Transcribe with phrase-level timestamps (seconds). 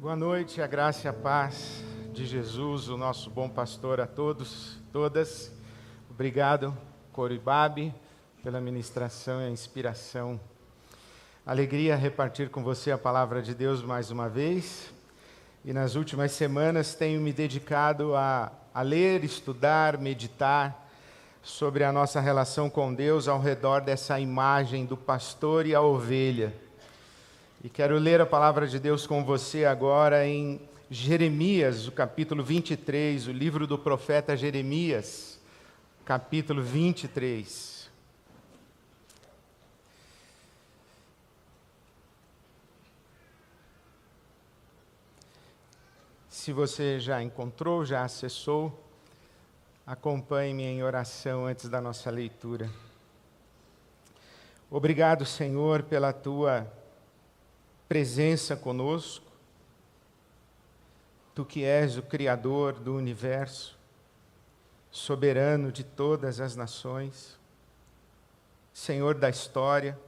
[0.00, 4.78] Boa noite, a graça e a paz de Jesus, o nosso bom pastor, a todos,
[4.90, 5.52] todas.
[6.08, 6.74] Obrigado,
[7.12, 7.94] Coribabe,
[8.42, 10.40] pela ministração e a inspiração.
[11.44, 14.90] Alegria repartir com você a palavra de Deus mais uma vez.
[15.66, 20.90] E nas últimas semanas tenho me dedicado a, a ler, estudar, meditar
[21.42, 26.69] sobre a nossa relação com Deus ao redor dessa imagem do pastor e a ovelha.
[27.62, 33.26] E quero ler a palavra de Deus com você agora em Jeremias, o capítulo 23,
[33.26, 35.38] o livro do profeta Jeremias,
[36.02, 37.90] capítulo 23.
[46.30, 48.72] Se você já encontrou, já acessou,
[49.86, 52.70] acompanhe-me em oração antes da nossa leitura.
[54.70, 56.79] Obrigado, Senhor, pela tua
[57.90, 59.26] presença conosco.
[61.34, 63.76] Tu que és o Criador do universo,
[64.92, 67.36] soberano de todas as nações,
[68.72, 69.98] Senhor da história,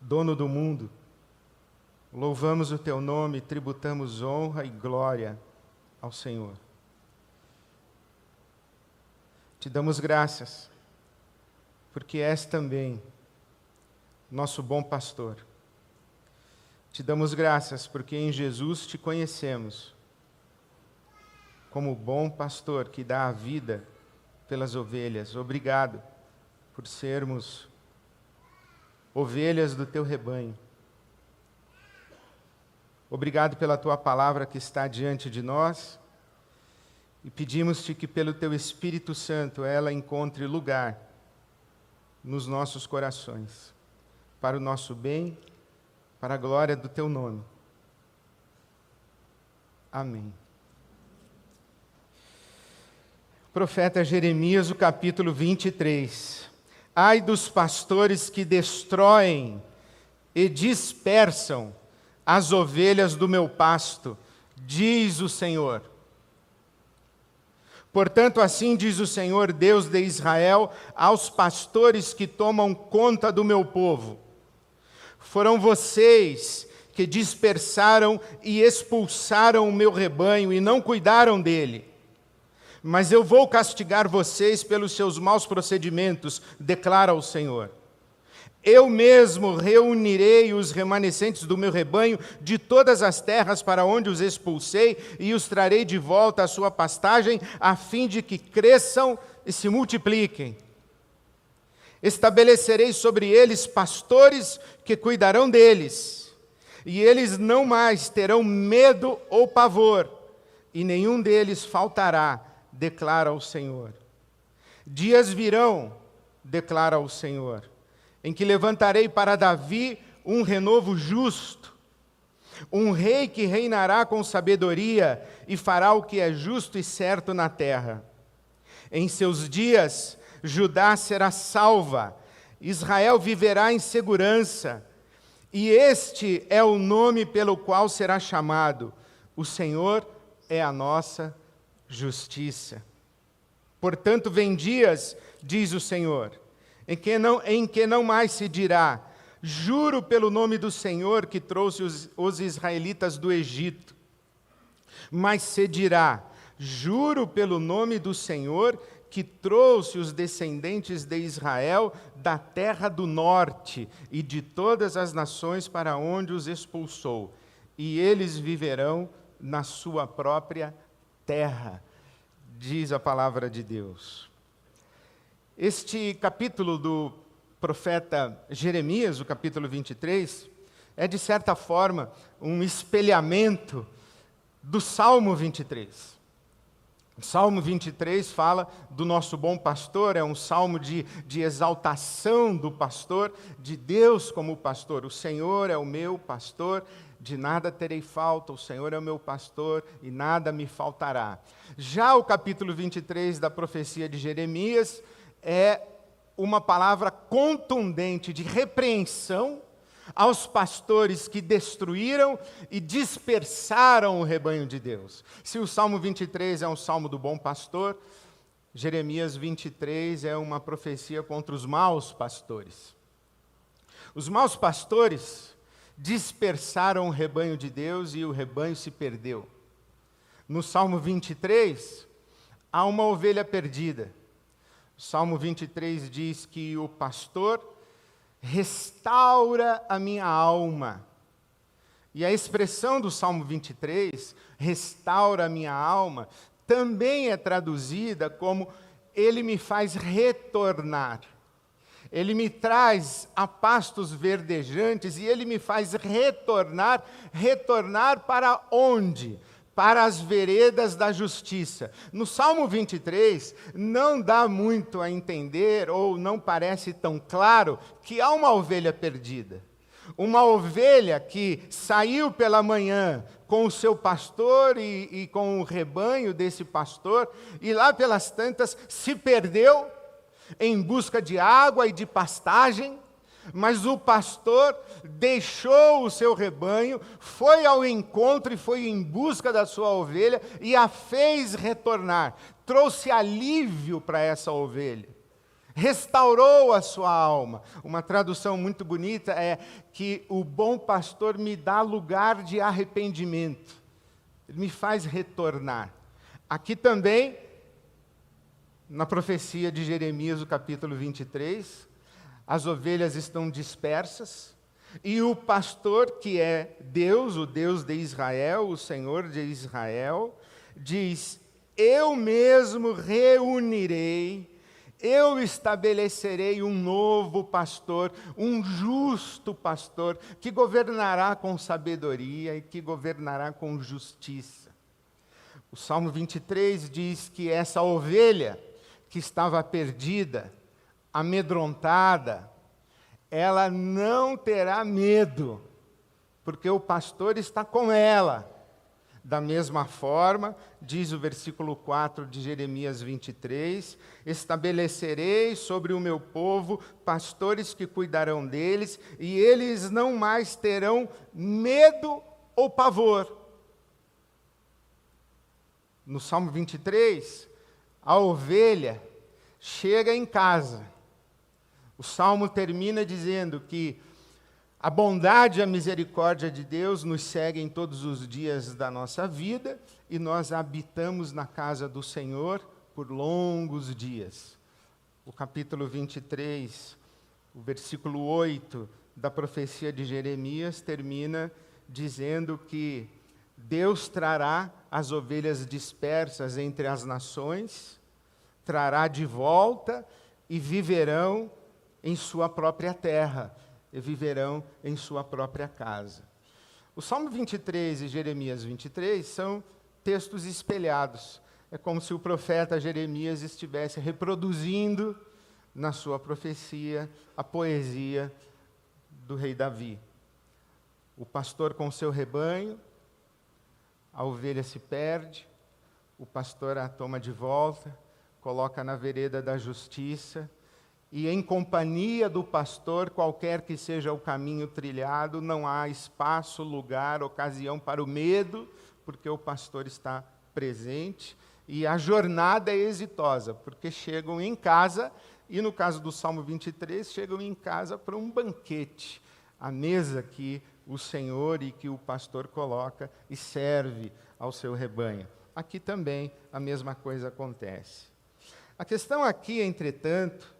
[0.00, 0.90] dono do mundo,
[2.10, 5.38] louvamos o teu nome, tributamos honra e glória
[6.00, 6.56] ao Senhor.
[9.60, 10.70] Te damos graças,
[11.92, 13.02] porque és também
[14.30, 15.36] nosso bom pastor
[16.92, 19.94] te damos graças porque em Jesus te conhecemos
[21.70, 23.82] como bom pastor que dá a vida
[24.46, 25.34] pelas ovelhas.
[25.34, 26.02] Obrigado
[26.74, 27.66] por sermos
[29.14, 30.56] ovelhas do teu rebanho.
[33.08, 35.98] Obrigado pela tua palavra que está diante de nós
[37.24, 40.98] e pedimos-te que, pelo teu Espírito Santo, ela encontre lugar
[42.22, 43.72] nos nossos corações,
[44.40, 45.38] para o nosso bem
[46.22, 47.42] para a glória do teu nome.
[49.90, 50.32] Amém.
[53.52, 56.48] Profeta Jeremias, o capítulo 23.
[56.94, 59.60] Ai dos pastores que destroem
[60.32, 61.74] e dispersam
[62.24, 64.16] as ovelhas do meu pasto,
[64.58, 65.82] diz o Senhor.
[67.92, 73.64] Portanto, assim diz o Senhor, Deus de Israel, aos pastores que tomam conta do meu
[73.64, 74.21] povo
[75.22, 81.84] foram vocês que dispersaram e expulsaram o meu rebanho e não cuidaram dele.
[82.82, 87.70] Mas eu vou castigar vocês pelos seus maus procedimentos, declara o Senhor.
[88.64, 94.20] Eu mesmo reunirei os remanescentes do meu rebanho de todas as terras para onde os
[94.20, 99.52] expulsei e os trarei de volta à sua pastagem, a fim de que cresçam e
[99.52, 100.56] se multipliquem.
[102.02, 106.32] Estabelecerei sobre eles pastores que cuidarão deles,
[106.84, 110.10] e eles não mais terão medo ou pavor,
[110.74, 113.92] e nenhum deles faltará, declara o Senhor.
[114.86, 115.96] Dias virão,
[116.42, 117.70] declara o Senhor,
[118.24, 121.72] em que levantarei para Davi um renovo justo,
[122.70, 127.48] um rei que reinará com sabedoria e fará o que é justo e certo na
[127.48, 128.04] terra.
[128.90, 132.16] Em seus dias, Judá será salva,
[132.60, 134.84] Israel viverá em segurança,
[135.52, 138.92] e este é o nome pelo qual será chamado:
[139.36, 140.06] o Senhor
[140.48, 141.34] é a nossa
[141.88, 142.82] justiça.
[143.80, 146.32] Portanto, vem dias, diz o Senhor,
[146.86, 149.00] em que não, em que não mais se dirá:
[149.42, 153.94] Juro pelo nome do Senhor que trouxe os, os israelitas do Egito.
[155.10, 156.24] Mas se dirá:
[156.58, 158.80] Juro pelo nome do Senhor
[159.12, 165.68] que trouxe os descendentes de Israel da terra do norte e de todas as nações
[165.68, 167.30] para onde os expulsou,
[167.76, 170.74] e eles viverão na sua própria
[171.26, 171.84] terra,
[172.58, 174.30] diz a palavra de Deus.
[175.58, 177.12] Este capítulo do
[177.60, 180.48] profeta Jeremias, o capítulo 23,
[180.96, 183.86] é de certa forma um espelhamento
[184.62, 186.21] do Salmo 23.
[187.18, 192.72] O salmo 23 fala do nosso bom pastor, é um salmo de, de exaltação do
[192.72, 195.04] pastor, de Deus como pastor.
[195.04, 196.84] O Senhor é o meu pastor,
[197.20, 201.38] de nada terei falta, o Senhor é o meu pastor e nada me faltará.
[201.76, 205.02] Já o capítulo 23 da profecia de Jeremias
[205.42, 205.80] é
[206.36, 209.61] uma palavra contundente de repreensão
[210.14, 212.38] aos pastores que destruíram
[212.70, 215.24] e dispersaram o rebanho de Deus.
[215.42, 217.98] Se o Salmo 23 é um salmo do bom pastor,
[218.74, 222.94] Jeremias 23 é uma profecia contra os maus pastores.
[224.14, 225.54] Os maus pastores
[225.96, 229.46] dispersaram o rebanho de Deus e o rebanho se perdeu.
[230.48, 232.06] No Salmo 23,
[232.72, 234.12] há uma ovelha perdida.
[234.98, 237.71] O Salmo 23 diz que o pastor
[238.42, 241.06] restaura a minha alma.
[242.12, 246.28] E a expressão do Salmo 23, restaura a minha alma,
[246.66, 248.68] também é traduzida como
[249.14, 251.20] ele me faz retornar.
[252.10, 257.02] Ele me traz a pastos verdejantes e ele me faz retornar,
[257.32, 259.38] retornar para onde?
[259.74, 261.90] Para as veredas da justiça.
[262.12, 268.30] No Salmo 23, não dá muito a entender, ou não parece tão claro, que há
[268.30, 269.64] uma ovelha perdida.
[270.16, 276.34] Uma ovelha que saiu pela manhã com o seu pastor e, e com o rebanho
[276.34, 277.30] desse pastor,
[277.60, 279.86] e lá pelas tantas se perdeu
[280.58, 282.98] em busca de água e de pastagem,
[283.52, 289.66] mas o pastor deixou o seu rebanho, foi ao encontro e foi em busca da
[289.66, 295.08] sua ovelha e a fez retornar, trouxe alívio para essa ovelha,
[295.74, 297.62] restaurou a sua alma.
[297.82, 299.58] Uma tradução muito bonita é
[299.92, 303.74] que o bom pastor me dá lugar de arrependimento,
[304.48, 305.92] ele me faz retornar.
[306.48, 307.38] Aqui também
[308.92, 311.88] na profecia de Jeremias, o capítulo 23,
[312.52, 314.54] as ovelhas estão dispersas,
[315.02, 320.38] e o pastor, que é Deus, o Deus de Israel, o Senhor de Israel,
[320.76, 321.40] diz:
[321.74, 324.54] Eu mesmo reunirei,
[325.00, 333.50] eu estabelecerei um novo pastor, um justo pastor, que governará com sabedoria e que governará
[333.50, 334.68] com justiça.
[335.70, 338.62] O Salmo 23 diz que essa ovelha,
[339.08, 340.52] que estava perdida,
[341.12, 342.50] amedrontada,
[343.30, 345.60] ela não terá medo,
[346.44, 348.50] porque o pastor está com ela.
[349.24, 356.80] Da mesma forma, diz o versículo 4 de Jeremias 23: Estabelecerei sobre o meu povo
[357.04, 362.20] pastores que cuidarão deles, e eles não mais terão medo
[362.56, 363.38] ou pavor.
[366.04, 367.48] No Salmo 23,
[368.02, 369.00] a ovelha
[369.60, 370.84] chega em casa.
[371.96, 374.00] O salmo termina dizendo que
[374.80, 379.80] a bondade e a misericórdia de Deus nos seguem todos os dias da nossa vida
[380.10, 382.60] e nós habitamos na casa do Senhor
[382.92, 384.58] por longos dias.
[385.24, 386.96] O capítulo 23,
[387.54, 391.52] o versículo 8 da profecia de Jeremias termina
[391.88, 393.08] dizendo que
[393.56, 398.00] Deus trará as ovelhas dispersas entre as nações,
[398.64, 400.04] trará de volta
[400.50, 401.50] e viverão
[402.02, 403.54] em sua própria terra,
[403.92, 406.22] e viverão em sua própria casa.
[406.96, 409.62] O Salmo 23 e Jeremias 23 são
[410.02, 411.40] textos espelhados.
[411.70, 415.16] É como se o profeta Jeremias estivesse reproduzindo
[415.74, 418.32] na sua profecia a poesia
[419.10, 419.98] do rei Davi.
[421.16, 422.78] O pastor com seu rebanho
[424.12, 425.48] a ovelha se perde,
[426.18, 427.96] o pastor a toma de volta,
[428.42, 430.50] coloca na vereda da justiça,
[431.12, 437.22] e em companhia do pastor, qualquer que seja o caminho trilhado, não há espaço, lugar,
[437.22, 438.66] ocasião para o medo,
[439.04, 441.36] porque o pastor está presente
[441.68, 445.12] e a jornada é exitosa, porque chegam em casa,
[445.50, 449.22] e no caso do Salmo 23, chegam em casa para um banquete,
[449.60, 455.28] a mesa que o Senhor e que o pastor coloca e serve ao seu rebanho.
[455.54, 458.06] Aqui também a mesma coisa acontece.
[458.78, 460.54] A questão aqui, entretanto,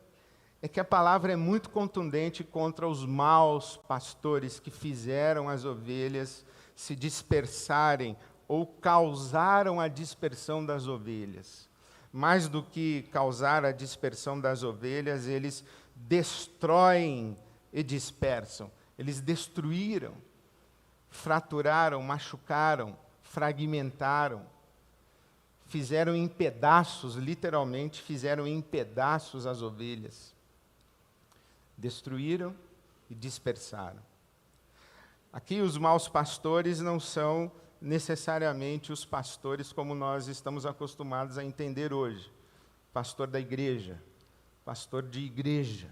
[0.63, 6.47] é que a palavra é muito contundente contra os maus pastores que fizeram as ovelhas
[6.77, 8.17] se dispersarem
[8.47, 11.69] ou causaram a dispersão das ovelhas.
[12.13, 15.65] Mais do que causar a dispersão das ovelhas, eles
[15.97, 17.37] destroem
[17.73, 18.71] e dispersam.
[18.97, 20.15] Eles destruíram,
[21.09, 24.47] fraturaram, machucaram, fragmentaram,
[25.67, 30.32] fizeram em pedaços, literalmente fizeram em pedaços as ovelhas.
[31.83, 32.55] Destruíram
[33.11, 34.01] e dispersaram.
[35.33, 41.93] Aqui os maus pastores não são necessariamente os pastores como nós estamos acostumados a entender
[41.93, 42.31] hoje.
[42.93, 44.01] Pastor da igreja,
[44.65, 45.91] pastor de igreja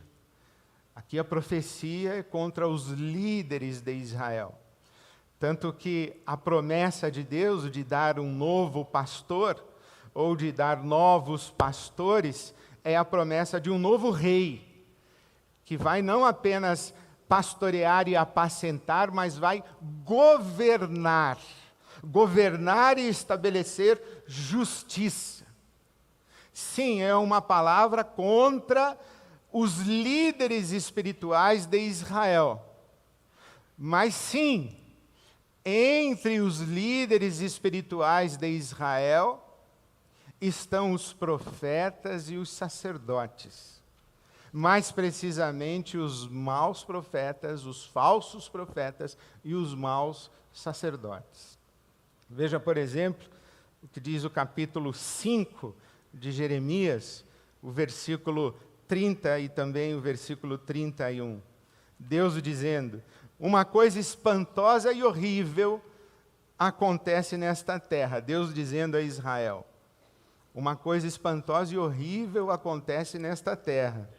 [1.00, 4.54] Aqui a profecia é contra os líderes de Israel.
[5.38, 9.64] Tanto que a promessa de Deus de dar um novo pastor,
[10.12, 12.52] ou de dar novos pastores,
[12.85, 14.69] é a promessa de um novo rei,
[15.70, 16.92] que vai não apenas
[17.28, 19.62] pastorear e apacentar, mas vai
[20.04, 21.38] governar.
[22.02, 25.46] Governar e estabelecer justiça.
[26.52, 28.98] Sim, é uma palavra contra
[29.52, 32.60] os líderes espirituais de Israel.
[33.78, 34.76] Mas sim,
[35.64, 39.56] entre os líderes espirituais de Israel
[40.40, 43.79] estão os profetas e os sacerdotes.
[44.52, 51.59] Mais precisamente, os maus profetas, os falsos profetas e os maus sacerdotes.
[52.28, 53.28] Veja, por exemplo,
[53.83, 55.75] o que diz o capítulo 5
[56.12, 57.25] de Jeremias,
[57.62, 61.40] o versículo 30 e também o versículo 31.
[61.99, 63.02] Deus dizendo:
[63.38, 65.80] Uma coisa espantosa e horrível
[66.59, 68.21] acontece nesta terra.
[68.21, 69.66] Deus dizendo a Israel:
[70.54, 74.11] Uma coisa espantosa e horrível acontece nesta terra.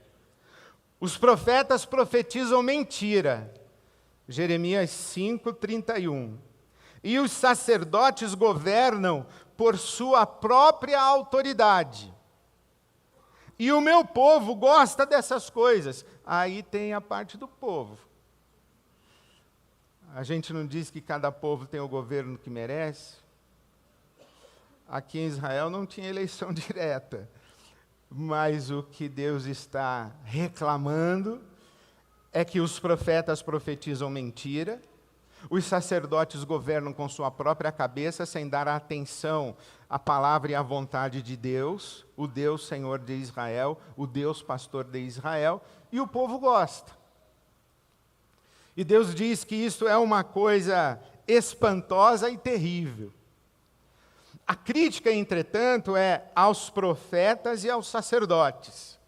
[1.01, 3.51] Os profetas profetizam mentira.
[4.29, 6.37] Jeremias 5, 31.
[7.03, 9.25] E os sacerdotes governam
[9.57, 12.13] por sua própria autoridade.
[13.57, 16.05] E o meu povo gosta dessas coisas.
[16.23, 17.97] Aí tem a parte do povo.
[20.13, 23.15] A gente não diz que cada povo tem o governo que merece?
[24.87, 27.27] Aqui em Israel não tinha eleição direta.
[28.13, 31.41] Mas o que Deus está reclamando
[32.33, 34.81] é que os profetas profetizam mentira,
[35.49, 39.55] os sacerdotes governam com sua própria cabeça, sem dar atenção
[39.89, 44.83] à palavra e à vontade de Deus, o Deus Senhor de Israel, o Deus pastor
[44.83, 46.91] de Israel, e o povo gosta.
[48.75, 53.13] E Deus diz que isso é uma coisa espantosa e terrível.
[54.47, 58.99] A crítica, entretanto, é aos profetas e aos sacerdotes.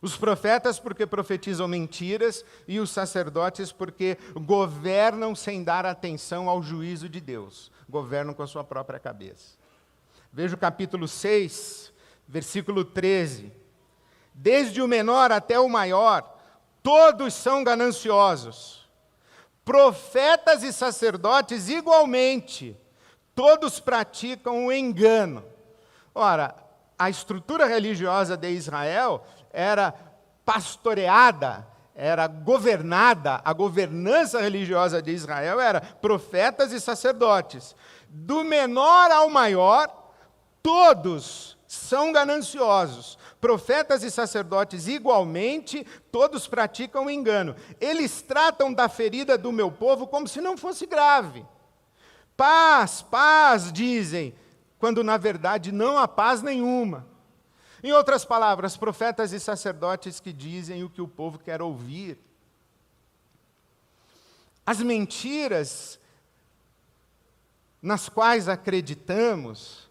[0.00, 7.08] Os profetas, porque profetizam mentiras, e os sacerdotes, porque governam sem dar atenção ao juízo
[7.08, 9.58] de Deus, governam com a sua própria cabeça.
[10.32, 11.92] Veja o capítulo 6,
[12.28, 13.52] versículo 13.
[14.32, 16.38] Desde o menor até o maior,
[16.80, 18.88] todos são gananciosos.
[19.64, 22.76] Profetas e sacerdotes igualmente,
[23.38, 25.44] todos praticam o engano.
[26.12, 26.56] Ora,
[26.98, 29.94] a estrutura religiosa de Israel era
[30.44, 31.64] pastoreada,
[31.94, 37.76] era governada, a governança religiosa de Israel era profetas e sacerdotes.
[38.08, 39.88] Do menor ao maior,
[40.60, 43.16] todos são gananciosos.
[43.40, 47.54] Profetas e sacerdotes, igualmente, todos praticam engano.
[47.80, 51.46] Eles tratam da ferida do meu povo como se não fosse grave.
[52.38, 54.32] Paz, paz, dizem,
[54.78, 57.04] quando na verdade não há paz nenhuma.
[57.82, 62.16] Em outras palavras, profetas e sacerdotes que dizem o que o povo quer ouvir.
[64.64, 65.98] As mentiras
[67.82, 69.90] nas quais acreditamos,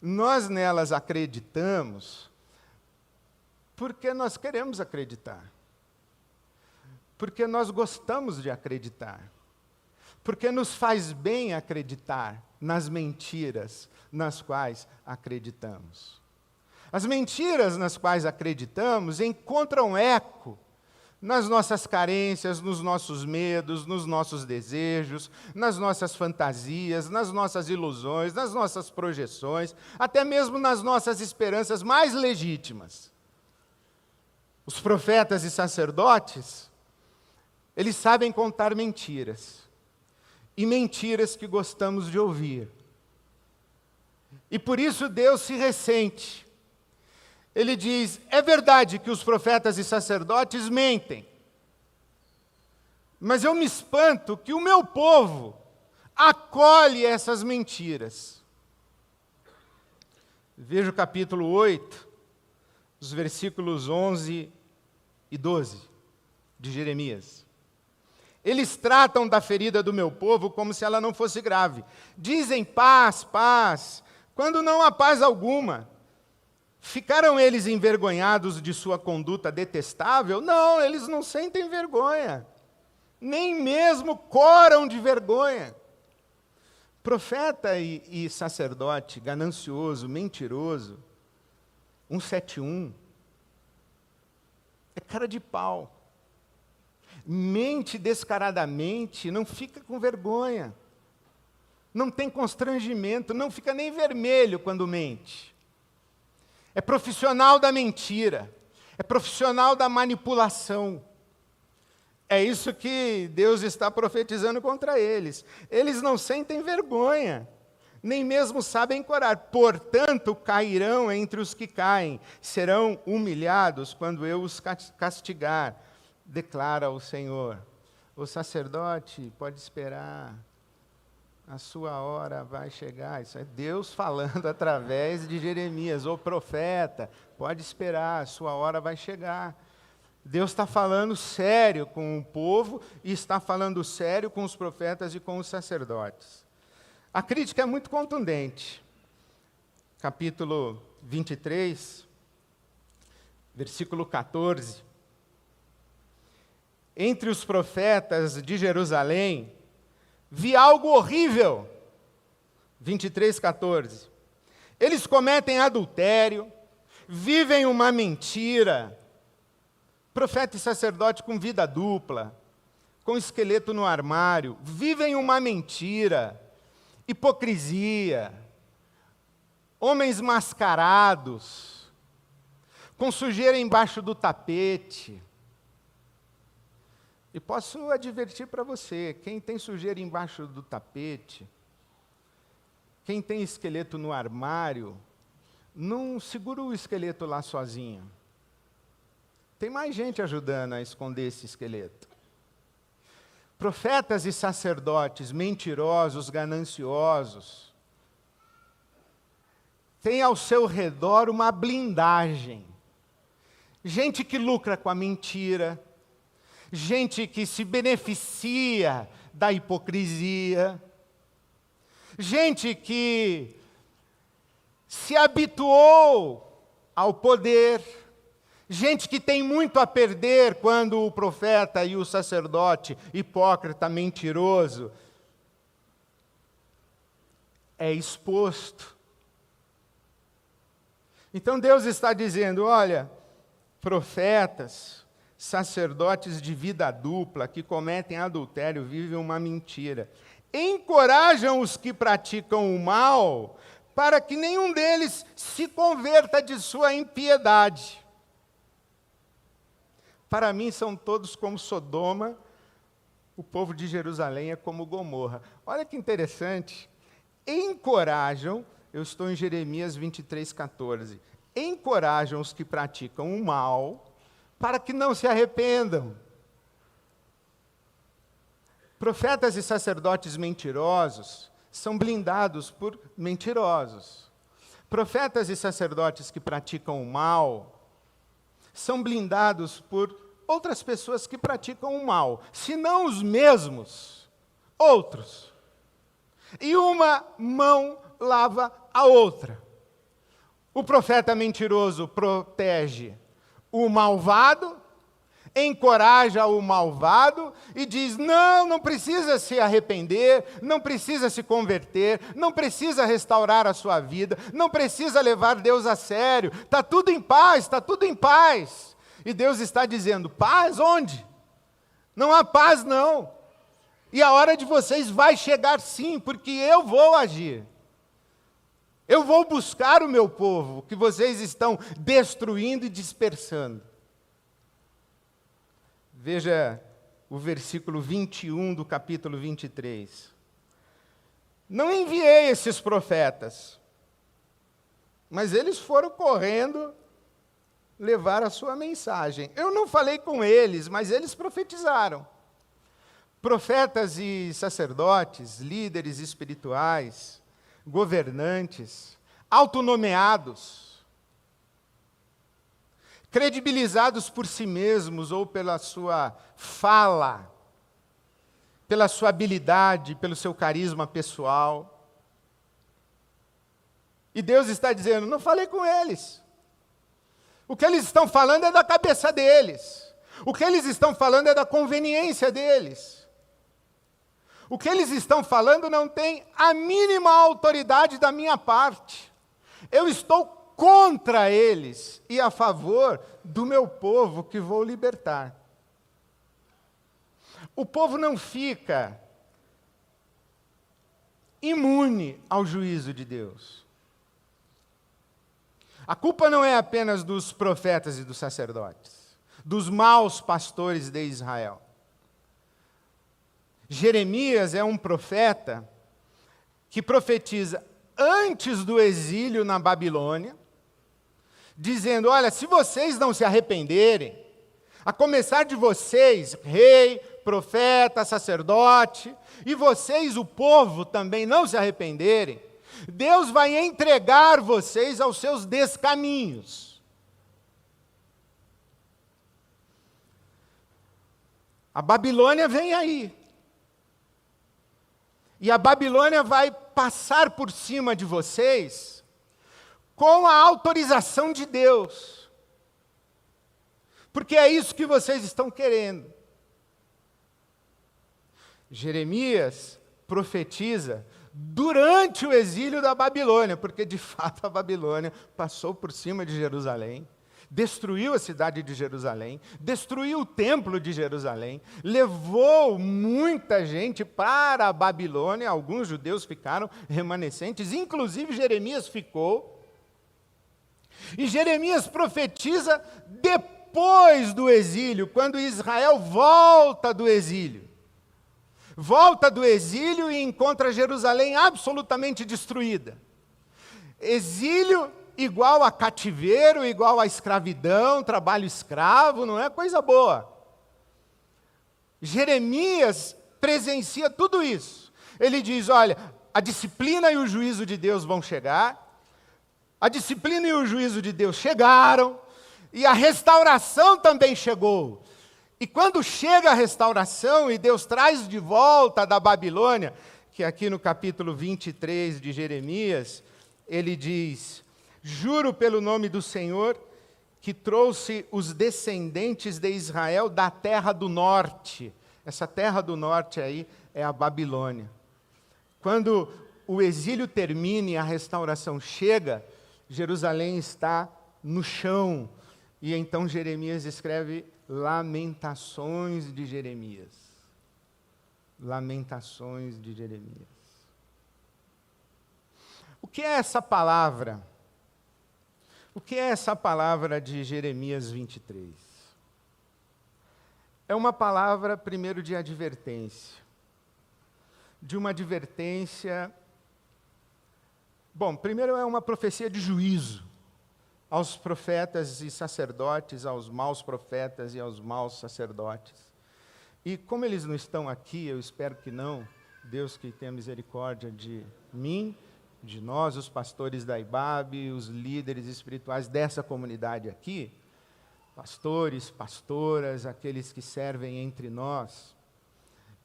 [0.00, 2.30] nós nelas acreditamos
[3.76, 5.52] porque nós queremos acreditar.
[7.18, 9.33] Porque nós gostamos de acreditar.
[10.24, 16.20] Porque nos faz bem acreditar nas mentiras nas quais acreditamos.
[16.90, 20.58] As mentiras nas quais acreditamos encontram eco
[21.20, 28.34] nas nossas carências, nos nossos medos, nos nossos desejos, nas nossas fantasias, nas nossas ilusões,
[28.34, 33.10] nas nossas projeções, até mesmo nas nossas esperanças mais legítimas.
[34.66, 36.70] Os profetas e sacerdotes,
[37.74, 39.63] eles sabem contar mentiras,
[40.56, 42.68] e mentiras que gostamos de ouvir.
[44.50, 46.44] E por isso Deus se ressente
[47.54, 51.26] ele diz: é verdade que os profetas e sacerdotes mentem,
[53.20, 55.56] mas eu me espanto que o meu povo
[56.16, 58.42] acolhe essas mentiras.
[60.56, 62.08] Veja o capítulo 8,
[63.00, 64.52] os versículos 11
[65.30, 65.78] e 12
[66.58, 67.43] de Jeremias.
[68.44, 71.82] Eles tratam da ferida do meu povo como se ela não fosse grave.
[72.16, 74.02] Dizem paz, paz,
[74.34, 75.88] quando não há paz alguma.
[76.78, 80.42] Ficaram eles envergonhados de sua conduta detestável?
[80.42, 82.46] Não, eles não sentem vergonha.
[83.18, 85.74] Nem mesmo coram de vergonha.
[87.02, 91.02] Profeta e, e sacerdote ganancioso, mentiroso,
[92.10, 92.92] 171,
[94.94, 95.93] é cara de pau.
[97.26, 100.74] Mente descaradamente, não fica com vergonha.
[101.92, 105.54] Não tem constrangimento, não fica nem vermelho quando mente
[106.74, 108.52] é profissional da mentira,
[108.98, 111.02] é profissional da manipulação.
[112.28, 115.44] É isso que Deus está profetizando contra eles.
[115.70, 117.48] Eles não sentem vergonha,
[118.02, 119.36] nem mesmo sabem corar.
[119.36, 124.60] Portanto, cairão entre os que caem, serão humilhados quando eu os
[124.98, 125.80] castigar,
[126.24, 127.58] declara o Senhor.
[128.16, 130.34] O sacerdote pode esperar,
[131.46, 133.22] a sua hora vai chegar.
[133.22, 137.10] Isso é Deus falando através de Jeremias, o profeta.
[137.36, 139.54] Pode esperar, a sua hora vai chegar.
[140.24, 145.20] Deus está falando sério com o povo e está falando sério com os profetas e
[145.20, 146.44] com os sacerdotes.
[147.12, 148.82] A crítica é muito contundente.
[150.00, 152.06] Capítulo 23,
[153.54, 154.83] versículo 14.
[156.96, 159.52] Entre os profetas de Jerusalém,
[160.30, 161.68] vi algo horrível.
[162.80, 164.08] 23, 14.
[164.78, 166.52] Eles cometem adultério,
[167.08, 168.98] vivem uma mentira.
[170.12, 172.38] Profeta e sacerdote com vida dupla,
[173.04, 176.40] com esqueleto no armário, vivem uma mentira,
[177.08, 178.32] hipocrisia,
[179.80, 181.92] homens mascarados,
[182.96, 185.20] com sujeira embaixo do tapete,
[187.34, 191.46] e posso advertir para você: quem tem sujeira embaixo do tapete,
[193.04, 194.96] quem tem esqueleto no armário,
[195.74, 198.08] não segura o esqueleto lá sozinho.
[199.58, 202.08] Tem mais gente ajudando a esconder esse esqueleto.
[203.58, 207.72] Profetas e sacerdotes mentirosos, gananciosos,
[210.00, 212.64] têm ao seu redor uma blindagem.
[213.82, 215.82] Gente que lucra com a mentira,
[216.74, 220.82] gente que se beneficia da hipocrisia,
[222.18, 223.56] gente que
[224.88, 227.80] se habituou ao poder,
[228.68, 234.90] gente que tem muito a perder quando o profeta e o sacerdote, hipócrita, mentiroso,
[237.78, 238.96] é exposto.
[241.32, 243.10] Então Deus está dizendo: olha,
[243.80, 245.03] profetas,
[245.44, 250.10] sacerdotes de vida dupla que cometem adultério, vivem uma mentira.
[250.52, 253.58] Encorajam os que praticam o mal,
[253.94, 258.02] para que nenhum deles se converta de sua impiedade.
[260.30, 262.38] Para mim, são todos como Sodoma,
[263.36, 265.42] o povo de Jerusalém é como Gomorra.
[265.66, 266.88] Olha que interessante.
[267.46, 271.20] Encorajam, eu estou em Jeremias 23, 14.
[271.54, 274.13] Encorajam os que praticam o mal,
[274.64, 276.16] para que não se arrependam.
[278.98, 284.32] Profetas e sacerdotes mentirosos são blindados por mentirosos.
[284.88, 287.78] Profetas e sacerdotes que praticam o mal
[288.72, 294.30] são blindados por outras pessoas que praticam o mal, se não os mesmos,
[294.78, 295.52] outros.
[296.58, 299.62] E uma mão lava a outra.
[300.72, 303.14] O profeta mentiroso protege
[303.76, 304.76] o malvado,
[305.52, 312.52] encoraja o malvado e diz: não, não precisa se arrepender, não precisa se converter, não
[312.52, 317.64] precisa restaurar a sua vida, não precisa levar Deus a sério, está tudo em paz,
[317.64, 318.96] está tudo em paz.
[319.24, 321.26] E Deus está dizendo: paz onde?
[322.14, 323.28] Não há paz, não.
[324.12, 327.66] E a hora de vocês vai chegar sim, porque eu vou agir.
[329.06, 333.82] Eu vou buscar o meu povo, que vocês estão destruindo e dispersando.
[336.12, 336.82] Veja
[337.28, 340.32] o versículo 21 do capítulo 23.
[341.68, 343.78] Não enviei esses profetas,
[345.28, 346.94] mas eles foram correndo
[347.98, 349.50] levar a sua mensagem.
[349.54, 352.26] Eu não falei com eles, mas eles profetizaram.
[353.42, 357.42] Profetas e sacerdotes, líderes espirituais,
[357.86, 359.18] governantes,
[359.50, 361.04] autonomeados,
[363.30, 367.50] credibilizados por si mesmos ou pela sua fala,
[368.86, 372.08] pela sua habilidade, pelo seu carisma pessoal.
[374.34, 376.42] E Deus está dizendo: não falei com eles.
[377.66, 380.14] O que eles estão falando é da cabeça deles.
[380.44, 383.23] O que eles estão falando é da conveniência deles.
[384.68, 389.32] O que eles estão falando não tem a mínima autoridade da minha parte.
[389.90, 390.46] Eu estou
[390.76, 395.54] contra eles e a favor do meu povo que vou libertar.
[397.76, 399.20] O povo não fica
[401.60, 403.84] imune ao juízo de Deus.
[406.06, 411.80] A culpa não é apenas dos profetas e dos sacerdotes, dos maus pastores de Israel.
[413.94, 415.88] Jeremias é um profeta
[416.90, 417.84] que profetiza
[418.18, 420.56] antes do exílio na Babilônia,
[421.76, 424.36] dizendo: Olha, se vocês não se arrependerem,
[425.04, 432.60] a começar de vocês, rei, profeta, sacerdote, e vocês, o povo, também não se arrependerem,
[433.08, 437.02] Deus vai entregar vocês aos seus descaminhos.
[441.94, 443.43] A Babilônia vem aí.
[445.64, 449.24] E a Babilônia vai passar por cima de vocês
[450.14, 452.50] com a autorização de Deus.
[454.30, 456.30] Porque é isso que vocês estão querendo.
[458.90, 466.44] Jeremias profetiza durante o exílio da Babilônia, porque de fato a Babilônia passou por cima
[466.44, 467.26] de Jerusalém,
[467.74, 474.92] destruiu a cidade de Jerusalém, destruiu o templo de Jerusalém, levou muita gente para a
[474.92, 479.84] Babilônia, alguns judeus ficaram remanescentes, inclusive Jeremias ficou.
[481.36, 487.88] E Jeremias profetiza depois do exílio, quando Israel volta do exílio.
[488.96, 493.18] Volta do exílio e encontra Jerusalém absolutamente destruída.
[494.20, 500.50] Exílio igual a cativeiro, igual a escravidão, trabalho escravo, não é coisa boa.
[502.20, 505.12] Jeremias presencia tudo isso.
[505.38, 506.16] Ele diz: olha,
[506.52, 509.18] a disciplina e o juízo de Deus vão chegar,
[510.00, 512.38] a disciplina e o juízo de Deus chegaram,
[512.92, 515.22] e a restauração também chegou.
[515.80, 520.14] E quando chega a restauração e Deus traz de volta da Babilônia,
[520.52, 523.42] que aqui no capítulo 23 de Jeremias,
[523.88, 524.83] ele diz:
[525.26, 527.00] Juro pelo nome do Senhor
[527.58, 532.12] que trouxe os descendentes de Israel da terra do norte.
[532.44, 535.10] Essa terra do norte aí é a Babilônia.
[536.02, 536.52] Quando
[536.86, 539.64] o exílio termina e a restauração chega,
[540.10, 541.26] Jerusalém está
[541.62, 542.46] no chão.
[543.00, 547.32] E então Jeremias escreve Lamentações de Jeremias.
[548.78, 550.68] Lamentações de Jeremias.
[553.22, 554.73] O que é essa palavra?
[556.14, 558.88] O que é essa palavra de Jeremias 23?
[561.08, 563.60] É uma palavra, primeiro, de advertência.
[565.02, 566.54] De uma advertência.
[568.32, 570.46] Bom, primeiro é uma profecia de juízo
[571.28, 576.32] aos profetas e sacerdotes, aos maus profetas e aos maus sacerdotes.
[577.04, 579.46] E como eles não estão aqui, eu espero que não,
[579.82, 582.38] Deus que tenha misericórdia de mim
[582.84, 587.72] de nós, os pastores da IBAB, os líderes espirituais dessa comunidade aqui,
[588.54, 592.36] pastores, pastoras, aqueles que servem entre nós,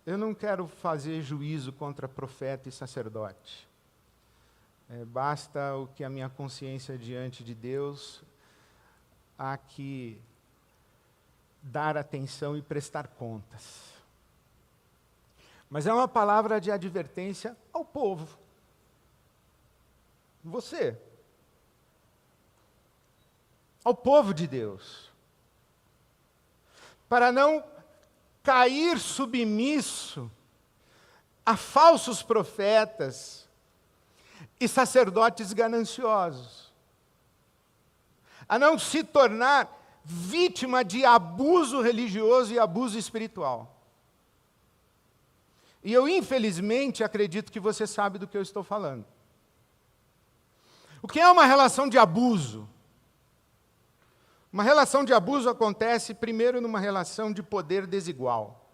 [0.05, 3.67] eu não quero fazer juízo contra profeta e sacerdote.
[4.89, 8.23] É, basta o que a minha consciência diante de Deus
[9.37, 10.19] há que
[11.61, 13.93] dar atenção e prestar contas.
[15.69, 18.38] Mas é uma palavra de advertência ao povo.
[20.43, 20.97] Você.
[23.83, 25.09] Ao povo de Deus.
[27.07, 27.63] Para não
[28.43, 30.31] cair submisso
[31.45, 33.47] a falsos profetas
[34.59, 36.71] e sacerdotes gananciosos.
[38.47, 43.75] A não se tornar vítima de abuso religioso e abuso espiritual.
[45.83, 49.05] E eu, infelizmente, acredito que você sabe do que eu estou falando.
[51.01, 52.67] O que é uma relação de abuso?
[54.51, 58.69] Uma relação de abuso acontece primeiro numa relação de poder desigual,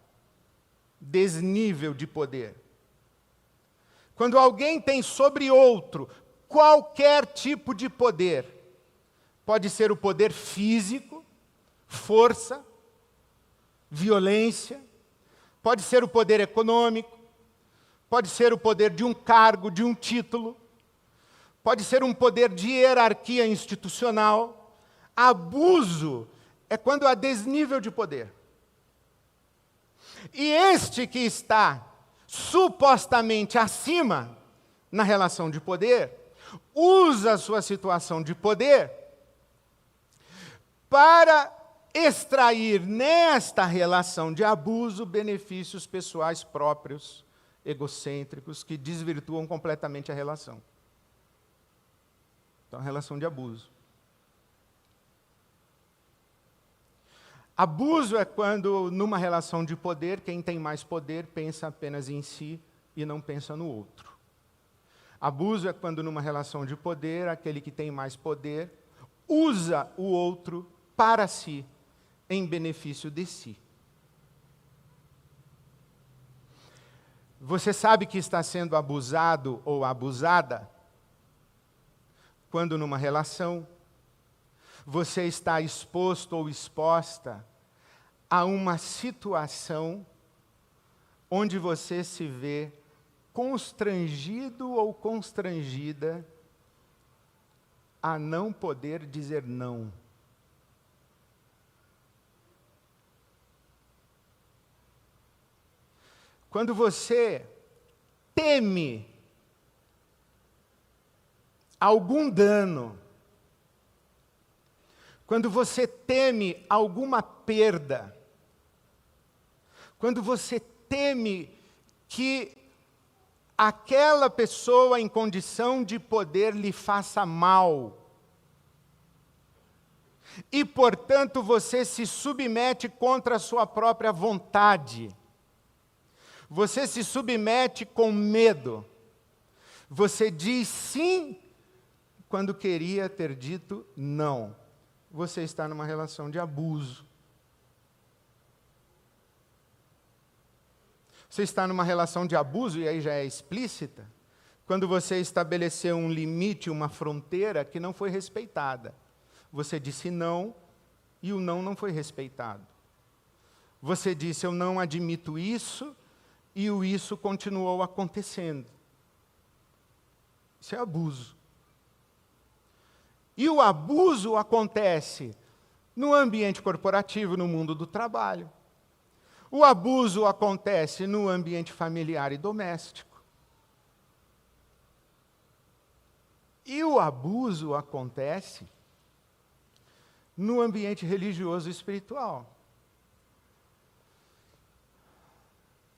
[1.00, 2.56] desnível de poder.
[4.14, 6.08] Quando alguém tem sobre outro
[6.48, 8.46] qualquer tipo de poder,
[9.44, 11.24] pode ser o poder físico,
[11.86, 12.64] força,
[13.90, 14.80] violência,
[15.62, 17.18] pode ser o poder econômico,
[18.08, 20.56] pode ser o poder de um cargo, de um título,
[21.66, 24.78] pode ser um poder de hierarquia institucional.
[25.16, 26.28] Abuso
[26.70, 28.32] é quando há desnível de poder.
[30.32, 31.84] E este que está
[32.24, 34.38] supostamente acima
[34.92, 36.12] na relação de poder,
[36.72, 38.88] usa a sua situação de poder
[40.88, 41.52] para
[41.92, 47.24] extrair nesta relação de abuso benefícios pessoais próprios,
[47.64, 50.62] egocêntricos, que desvirtuam completamente a relação.
[52.66, 53.70] Então, relação de abuso.
[57.56, 62.60] Abuso é quando, numa relação de poder, quem tem mais poder pensa apenas em si
[62.94, 64.12] e não pensa no outro.
[65.18, 68.70] Abuso é quando, numa relação de poder, aquele que tem mais poder
[69.26, 71.64] usa o outro para si,
[72.28, 73.58] em benefício de si.
[77.40, 80.68] Você sabe que está sendo abusado ou abusada
[82.56, 83.68] quando, numa relação,
[84.86, 87.46] você está exposto ou exposta
[88.30, 90.06] a uma situação
[91.30, 92.72] onde você se vê
[93.30, 96.26] constrangido ou constrangida
[98.02, 99.92] a não poder dizer não.
[106.48, 107.46] Quando você
[108.34, 109.15] teme
[111.80, 112.98] algum dano,
[115.26, 118.16] quando você teme alguma perda,
[119.98, 121.50] quando você teme
[122.08, 122.56] que
[123.58, 127.98] aquela pessoa em condição de poder lhe faça mal,
[130.52, 135.08] e portanto você se submete contra a sua própria vontade,
[136.48, 138.84] você se submete com medo,
[139.88, 141.40] você diz sim
[142.28, 144.54] quando queria ter dito não
[145.10, 147.04] você está numa relação de abuso.
[151.28, 154.10] Você está numa relação de abuso, e aí já é explícita,
[154.66, 158.94] quando você estabeleceu um limite, uma fronteira que não foi respeitada.
[159.52, 160.54] Você disse não
[161.22, 162.66] e o não não foi respeitado.
[163.80, 165.94] Você disse eu não admito isso
[166.54, 168.66] e o isso continuou acontecendo.
[170.60, 171.35] Isso é abuso.
[173.36, 175.36] E o abuso acontece
[175.94, 178.50] no ambiente corporativo, no mundo do trabalho.
[179.50, 183.22] O abuso acontece no ambiente familiar e doméstico.
[186.64, 188.66] E o abuso acontece
[190.36, 192.52] no ambiente religioso e espiritual.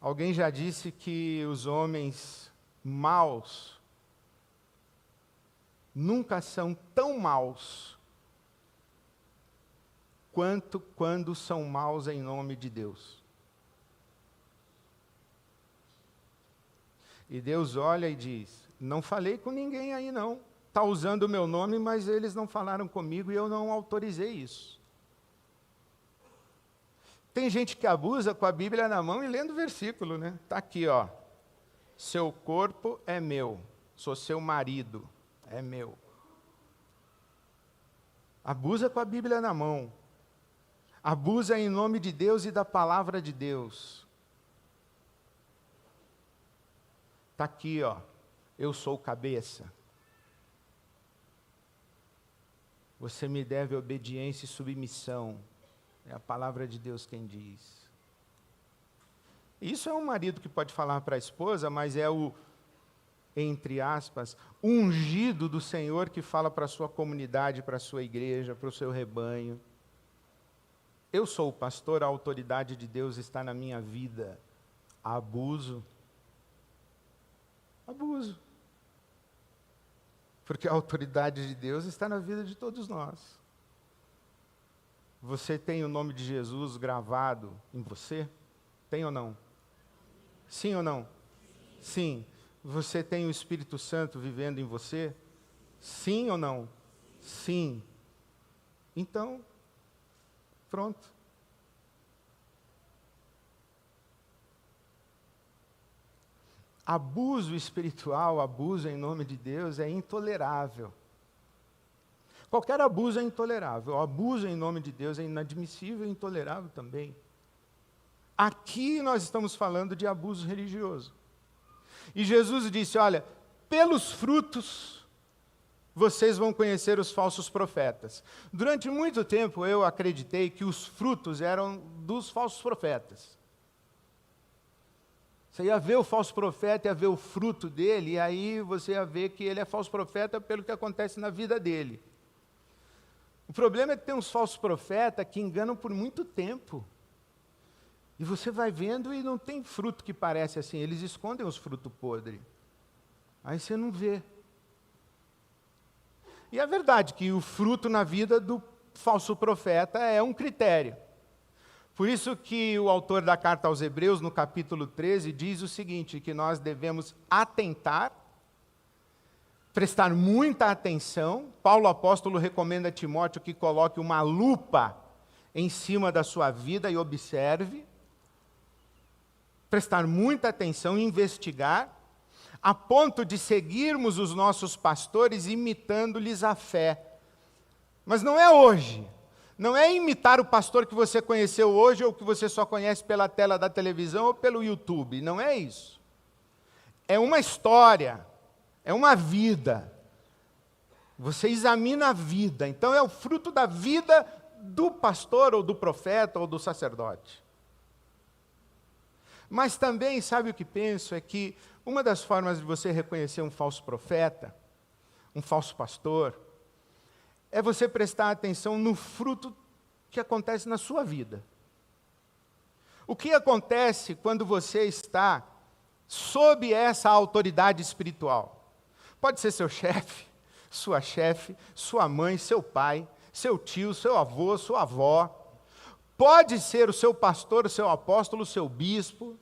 [0.00, 2.52] Alguém já disse que os homens
[2.84, 3.77] maus
[5.98, 7.98] nunca são tão maus
[10.30, 13.20] quanto quando são maus em nome de Deus.
[17.28, 20.40] E Deus olha e diz: Não falei com ninguém aí, não.
[20.68, 24.80] Está usando o meu nome, mas eles não falaram comigo e eu não autorizei isso.
[27.34, 30.38] Tem gente que abusa com a Bíblia na mão e lendo o versículo, né?
[30.44, 31.08] Está aqui, ó.
[31.96, 33.60] Seu corpo é meu,
[33.96, 35.08] sou seu marido
[35.50, 35.96] é meu.
[38.44, 39.92] Abusa com a Bíblia na mão.
[41.02, 44.06] Abusa em nome de Deus e da palavra de Deus.
[47.32, 48.00] Está aqui, ó.
[48.58, 49.72] Eu sou cabeça.
[52.98, 55.38] Você me deve obediência e submissão.
[56.06, 57.86] É a palavra de Deus quem diz.
[59.60, 62.32] Isso é um marido que pode falar para a esposa, mas é o
[63.40, 68.54] entre aspas, ungido do Senhor que fala para a sua comunidade, para a sua igreja,
[68.54, 69.60] para o seu rebanho.
[71.12, 74.38] Eu sou o pastor, a autoridade de Deus está na minha vida.
[75.02, 75.84] Abuso.
[77.86, 78.38] Abuso.
[80.44, 83.38] Porque a autoridade de Deus está na vida de todos nós.
[85.22, 88.28] Você tem o nome de Jesus gravado em você?
[88.90, 89.36] Tem ou não?
[90.48, 91.06] Sim ou não?
[91.80, 92.24] Sim.
[92.62, 95.14] Você tem o Espírito Santo vivendo em você?
[95.80, 96.68] Sim ou não?
[97.20, 97.82] Sim.
[98.94, 99.40] Então,
[100.70, 101.12] pronto.
[106.84, 110.92] Abuso espiritual, abuso em nome de Deus é intolerável.
[112.50, 113.94] Qualquer abuso é intolerável.
[113.94, 117.14] O abuso em nome de Deus é inadmissível e intolerável também.
[118.36, 121.12] Aqui nós estamos falando de abuso religioso.
[122.14, 123.24] E Jesus disse: Olha,
[123.68, 124.98] pelos frutos
[125.94, 128.22] vocês vão conhecer os falsos profetas.
[128.52, 133.36] Durante muito tempo eu acreditei que os frutos eram dos falsos profetas.
[135.50, 139.04] Você ia ver o falso profeta, ia ver o fruto dele, e aí você ia
[139.04, 142.00] ver que ele é falso profeta pelo que acontece na vida dele.
[143.48, 146.84] O problema é que tem uns falsos profetas que enganam por muito tempo.
[148.18, 151.92] E você vai vendo e não tem fruto que parece assim, eles escondem os frutos
[152.00, 152.40] podres.
[153.44, 154.22] Aí você não vê.
[156.50, 158.62] E é verdade que o fruto na vida do
[158.94, 160.96] falso profeta é um critério.
[161.94, 166.20] Por isso que o autor da carta aos Hebreus, no capítulo 13, diz o seguinte:
[166.20, 168.12] que nós devemos atentar,
[169.74, 171.52] prestar muita atenção.
[171.62, 174.96] Paulo apóstolo recomenda a Timóteo que coloque uma lupa
[175.54, 177.84] em cima da sua vida e observe.
[179.70, 181.94] Prestar muita atenção, investigar,
[182.62, 187.02] a ponto de seguirmos os nossos pastores imitando-lhes a fé.
[188.04, 189.06] Mas não é hoje.
[189.58, 193.28] Não é imitar o pastor que você conheceu hoje ou que você só conhece pela
[193.28, 195.20] tela da televisão ou pelo YouTube.
[195.20, 196.00] Não é isso.
[197.08, 198.24] É uma história,
[198.84, 199.92] é uma vida.
[201.18, 202.68] Você examina a vida.
[202.68, 204.24] Então é o fruto da vida
[204.60, 207.42] do pastor ou do profeta ou do sacerdote.
[209.48, 211.14] Mas também, sabe o que penso?
[211.14, 214.54] É que uma das formas de você reconhecer um falso profeta,
[215.34, 216.38] um falso pastor,
[217.50, 219.56] é você prestar atenção no fruto
[220.10, 221.42] que acontece na sua vida.
[223.06, 225.42] O que acontece quando você está
[226.06, 228.70] sob essa autoridade espiritual?
[229.18, 230.26] Pode ser seu chefe,
[230.70, 235.37] sua chefe, sua mãe, seu pai, seu tio, seu avô, sua avó.
[236.18, 239.38] Pode ser o seu pastor, o seu apóstolo, o seu bispo.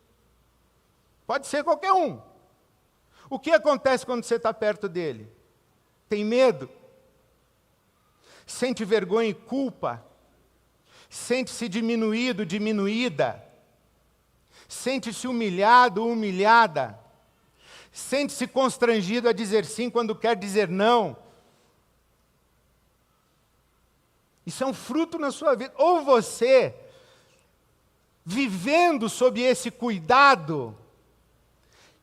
[1.26, 2.20] Pode ser qualquer um.
[3.30, 5.26] O que acontece quando você está perto dele?
[6.06, 6.68] Tem medo?
[8.46, 10.04] Sente vergonha e culpa?
[11.08, 13.42] Sente-se diminuído, diminuída?
[14.68, 17.00] Sente-se humilhado, humilhada?
[17.90, 21.16] Sente-se constrangido a dizer sim quando quer dizer não?
[24.46, 25.74] Isso é um fruto na sua vida.
[25.76, 26.72] Ou você,
[28.24, 30.74] vivendo sob esse cuidado,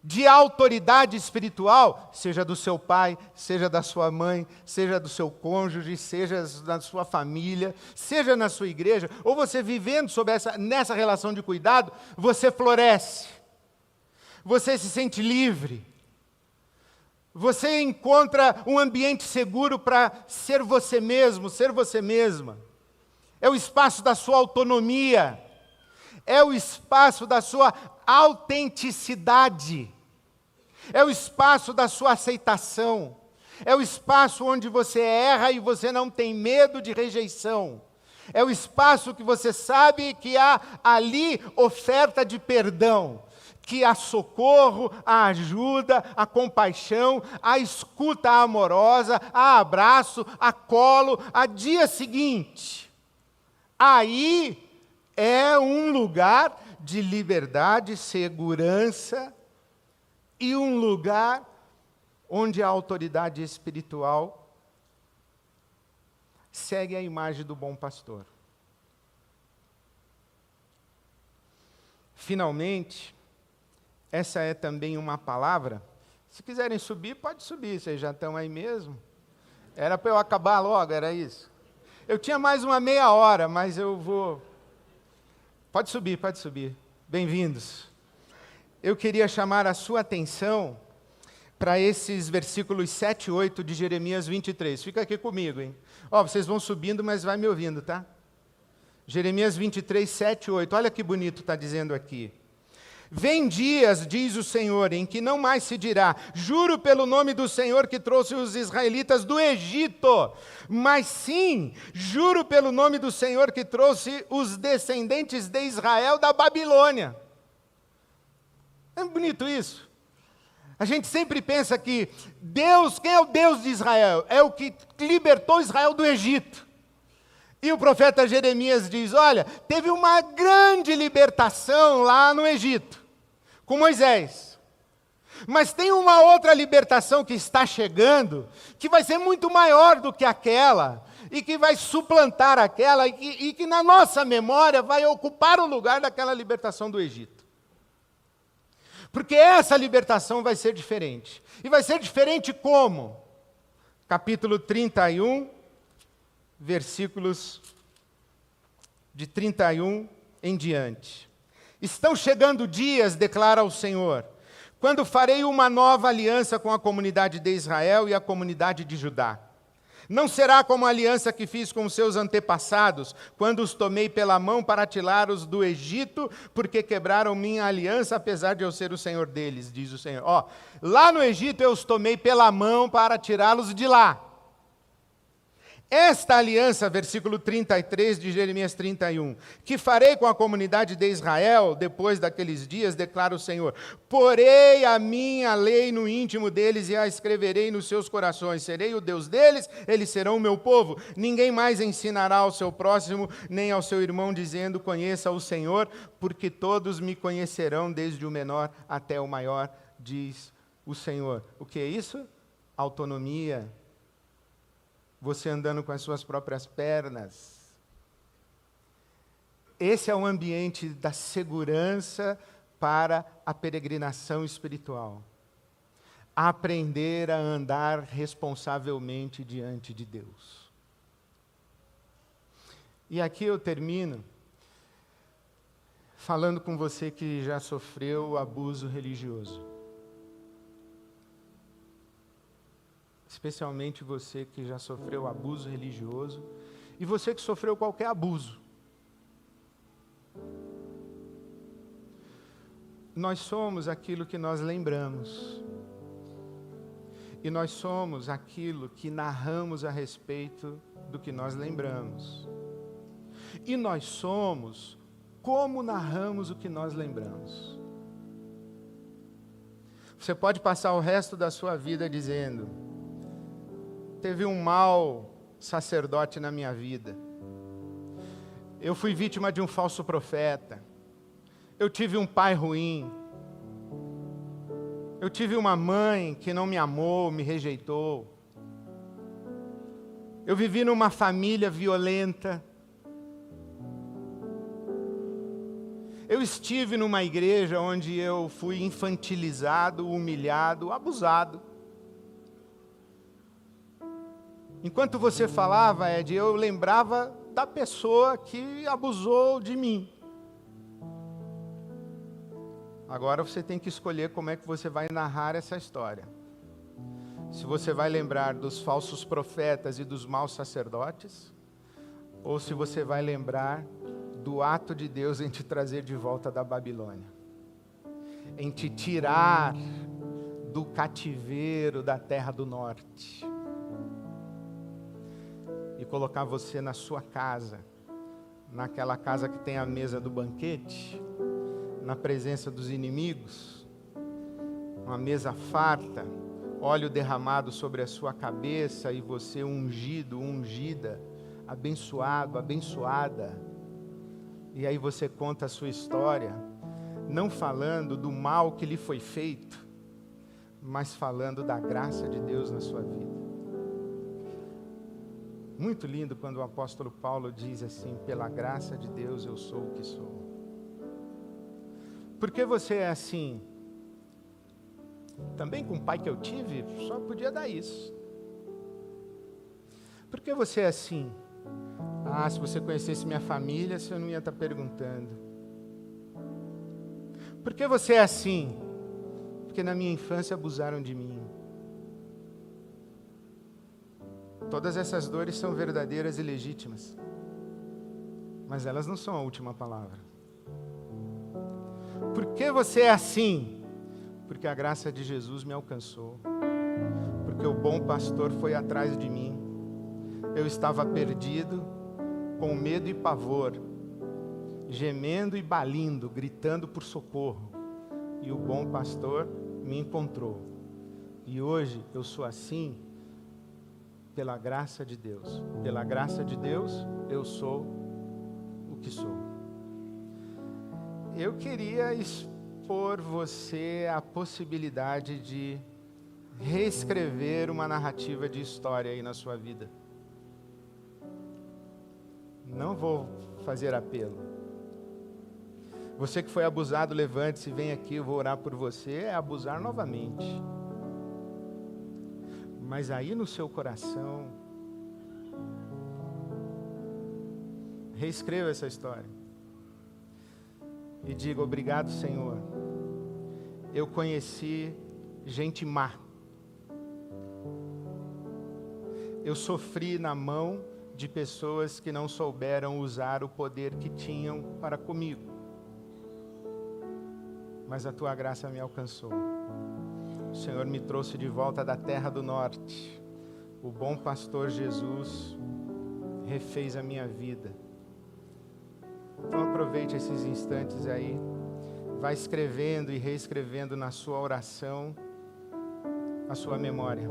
[0.04, 5.96] de autoridade espiritual, seja do seu pai, seja da sua mãe, seja do seu cônjuge,
[5.96, 11.34] seja da sua família, seja na sua igreja, ou você vivendo sob essa, nessa relação
[11.34, 13.30] de cuidado, você floresce,
[14.44, 15.93] você se sente livre,
[17.34, 22.60] você encontra um ambiente seguro para ser você mesmo, ser você mesma.
[23.42, 25.42] É o espaço da sua autonomia,
[26.26, 27.74] é o espaço da sua
[28.06, 29.92] autenticidade,
[30.94, 33.18] é o espaço da sua aceitação,
[33.66, 37.82] é o espaço onde você erra e você não tem medo de rejeição.
[38.34, 43.24] É o espaço que você sabe que há ali oferta de perdão,
[43.66, 51.46] que há socorro, há ajuda, há compaixão, há escuta amorosa, há abraço, há colo, há
[51.46, 52.92] dia seguinte.
[53.80, 54.70] Aí
[55.16, 59.34] é um lugar de liberdade, segurança
[60.40, 61.50] e um lugar
[62.30, 64.50] onde a autoridade espiritual
[66.52, 68.26] segue a imagem do bom pastor.
[72.14, 73.16] Finalmente,
[74.14, 75.82] essa é também uma palavra.
[76.30, 78.98] Se quiserem subir, pode subir, vocês já estão aí mesmo.
[79.76, 81.52] Era para eu acabar logo, era isso.
[82.08, 84.40] Eu tinha mais uma meia hora, mas eu vou
[85.72, 86.78] Pode subir, pode subir.
[87.08, 87.90] Bem-vindos.
[88.84, 90.80] Eu queria chamar a sua atenção
[91.58, 94.84] para esses versículos 7 e 8 de Jeremias 23.
[94.84, 95.76] Fica aqui comigo, hein?
[96.12, 98.06] Ó, vocês vão subindo, mas vai me ouvindo, tá?
[99.08, 100.76] Jeremias 23, 7 e 8.
[100.76, 102.32] Olha que bonito está dizendo aqui.
[103.16, 107.48] Vem dias, diz o Senhor, em que não mais se dirá: Juro pelo nome do
[107.48, 110.34] Senhor que trouxe os israelitas do Egito,
[110.68, 117.16] mas sim, juro pelo nome do Senhor que trouxe os descendentes de Israel da Babilônia.
[118.96, 119.88] É bonito isso.
[120.80, 122.10] A gente sempre pensa que
[122.42, 124.26] Deus, quem é o Deus de Israel?
[124.28, 126.66] É o que libertou Israel do Egito.
[127.62, 133.03] E o profeta Jeremias diz: Olha, teve uma grande libertação lá no Egito
[133.66, 134.60] com Moisés.
[135.48, 138.48] Mas tem uma outra libertação que está chegando,
[138.78, 143.26] que vai ser muito maior do que aquela, e que vai suplantar aquela, e que,
[143.26, 147.44] e que na nossa memória vai ocupar o lugar daquela libertação do Egito.
[149.12, 151.44] Porque essa libertação vai ser diferente.
[151.64, 153.16] E vai ser diferente como?
[154.08, 155.50] Capítulo 31,
[156.60, 157.62] versículos
[159.14, 160.10] de 31
[160.42, 161.30] em diante.
[161.84, 164.24] Estão chegando dias, declara o Senhor,
[164.80, 169.38] quando farei uma nova aliança com a comunidade de Israel e a comunidade de Judá.
[170.08, 174.40] Não será como a aliança que fiz com os seus antepassados, quando os tomei pela
[174.40, 179.28] mão para tirá-los do Egito, porque quebraram minha aliança, apesar de eu ser o Senhor
[179.28, 180.24] deles, diz o Senhor.
[180.26, 180.46] Ó,
[180.82, 184.33] lá no Egito eu os tomei pela mão para tirá-los de lá.
[185.96, 192.18] Esta aliança, versículo 33 de Jeremias 31, que farei com a comunidade de Israel depois
[192.18, 193.76] daqueles dias, declara o Senhor:
[194.10, 198.64] porei a minha lei no íntimo deles e a escreverei nos seus corações.
[198.64, 200.98] Serei o Deus deles, eles serão o meu povo.
[201.16, 205.88] Ninguém mais ensinará ao seu próximo, nem ao seu irmão, dizendo: Conheça o Senhor,
[206.20, 209.70] porque todos me conhecerão, desde o menor até o maior,
[210.00, 210.52] diz
[210.88, 211.44] o Senhor.
[211.60, 212.28] O que é isso?
[212.76, 213.72] Autonomia
[215.24, 217.74] você andando com as suas próprias pernas.
[219.80, 222.38] Esse é o ambiente da segurança
[222.78, 225.24] para a peregrinação espiritual.
[226.36, 230.70] Aprender a andar responsavelmente diante de Deus.
[233.10, 234.26] E aqui eu termino
[236.18, 239.73] falando com você que já sofreu abuso religioso.
[243.34, 246.44] Especialmente você que já sofreu abuso religioso
[247.00, 248.62] e você que sofreu qualquer abuso.
[253.16, 255.62] Nós somos aquilo que nós lembramos.
[257.44, 260.80] E nós somos aquilo que narramos a respeito
[261.10, 262.48] do que nós lembramos.
[263.66, 264.98] E nós somos
[265.42, 267.80] como narramos o que nós lembramos.
[270.18, 272.93] Você pode passar o resto da sua vida dizendo:
[274.24, 277.14] teve um mau sacerdote na minha vida.
[278.80, 280.82] Eu fui vítima de um falso profeta.
[281.78, 283.12] Eu tive um pai ruim.
[285.20, 288.34] Eu tive uma mãe que não me amou, me rejeitou.
[290.46, 292.64] Eu vivi numa família violenta.
[296.30, 301.73] Eu estive numa igreja onde eu fui infantilizado, humilhado, abusado.
[304.84, 310.10] Enquanto você falava, Ed, eu lembrava da pessoa que abusou de mim.
[313.08, 316.28] Agora você tem que escolher como é que você vai narrar essa história.
[317.50, 321.54] Se você vai lembrar dos falsos profetas e dos maus sacerdotes,
[322.44, 323.86] ou se você vai lembrar
[324.44, 327.32] do ato de Deus em te trazer de volta da Babilônia,
[328.58, 329.74] em te tirar
[330.74, 333.53] do cativeiro da terra do norte
[336.04, 337.80] e colocar você na sua casa,
[338.72, 341.22] naquela casa que tem a mesa do banquete,
[342.02, 343.88] na presença dos inimigos,
[345.06, 346.26] uma mesa farta,
[346.82, 351.22] óleo derramado sobre a sua cabeça e você ungido, ungida,
[351.66, 353.58] abençoado, abençoada.
[354.74, 356.54] E aí você conta a sua história,
[357.30, 359.88] não falando do mal que lhe foi feito,
[360.82, 363.33] mas falando da graça de Deus na sua vida.
[365.84, 369.92] Muito lindo quando o apóstolo Paulo diz assim: pela graça de Deus eu sou o
[369.92, 370.32] que sou.
[372.40, 373.62] Por que você é assim?
[375.58, 378.16] Também com o pai que eu tive, só podia dar isso.
[380.32, 381.30] Por que você é assim?
[382.26, 385.38] Ah, se você conhecesse minha família, você não ia estar perguntando.
[387.62, 388.80] Por que você é assim?
[389.66, 391.43] Porque na minha infância abusaram de mim.
[394.70, 397.18] Todas essas dores são verdadeiras e legítimas,
[398.68, 400.20] mas elas não são a última palavra.
[402.34, 403.82] Por que você é assim?
[404.48, 406.40] Porque a graça de Jesus me alcançou,
[407.46, 409.58] porque o bom pastor foi atrás de mim.
[410.56, 411.84] Eu estava perdido,
[412.60, 413.74] com medo e pavor,
[414.90, 417.72] gemendo e balindo, gritando por socorro,
[418.42, 419.48] e o bom pastor
[419.84, 420.62] me encontrou.
[421.46, 422.96] E hoje eu sou assim
[424.36, 425.62] pela graça de Deus.
[425.82, 427.86] Pela graça de Deus, eu sou
[428.90, 429.38] o que sou.
[431.36, 435.80] Eu queria expor você a possibilidade de
[436.60, 439.90] reescrever uma narrativa de história aí na sua vida.
[442.68, 443.28] Não vou
[443.66, 444.38] fazer apelo.
[446.18, 449.24] Você que foi abusado, levante-se, vem aqui, eu vou orar por você.
[449.24, 450.62] É abusar novamente.
[452.94, 454.46] Mas aí no seu coração,
[458.14, 459.26] reescreva essa história.
[461.26, 462.56] E diga: Obrigado, Senhor.
[463.96, 464.96] Eu conheci
[465.44, 466.14] gente má.
[469.44, 470.86] Eu sofri na mão
[471.16, 475.52] de pessoas que não souberam usar o poder que tinham para comigo.
[477.88, 479.53] Mas a tua graça me alcançou.
[480.54, 483.20] O Senhor me trouxe de volta da terra do norte,
[483.82, 485.58] o bom pastor Jesus
[486.46, 487.76] refez a minha vida.
[489.48, 491.36] Então aproveite esses instantes aí,
[492.22, 495.16] vai escrevendo e reescrevendo na sua oração
[496.48, 497.28] a sua memória.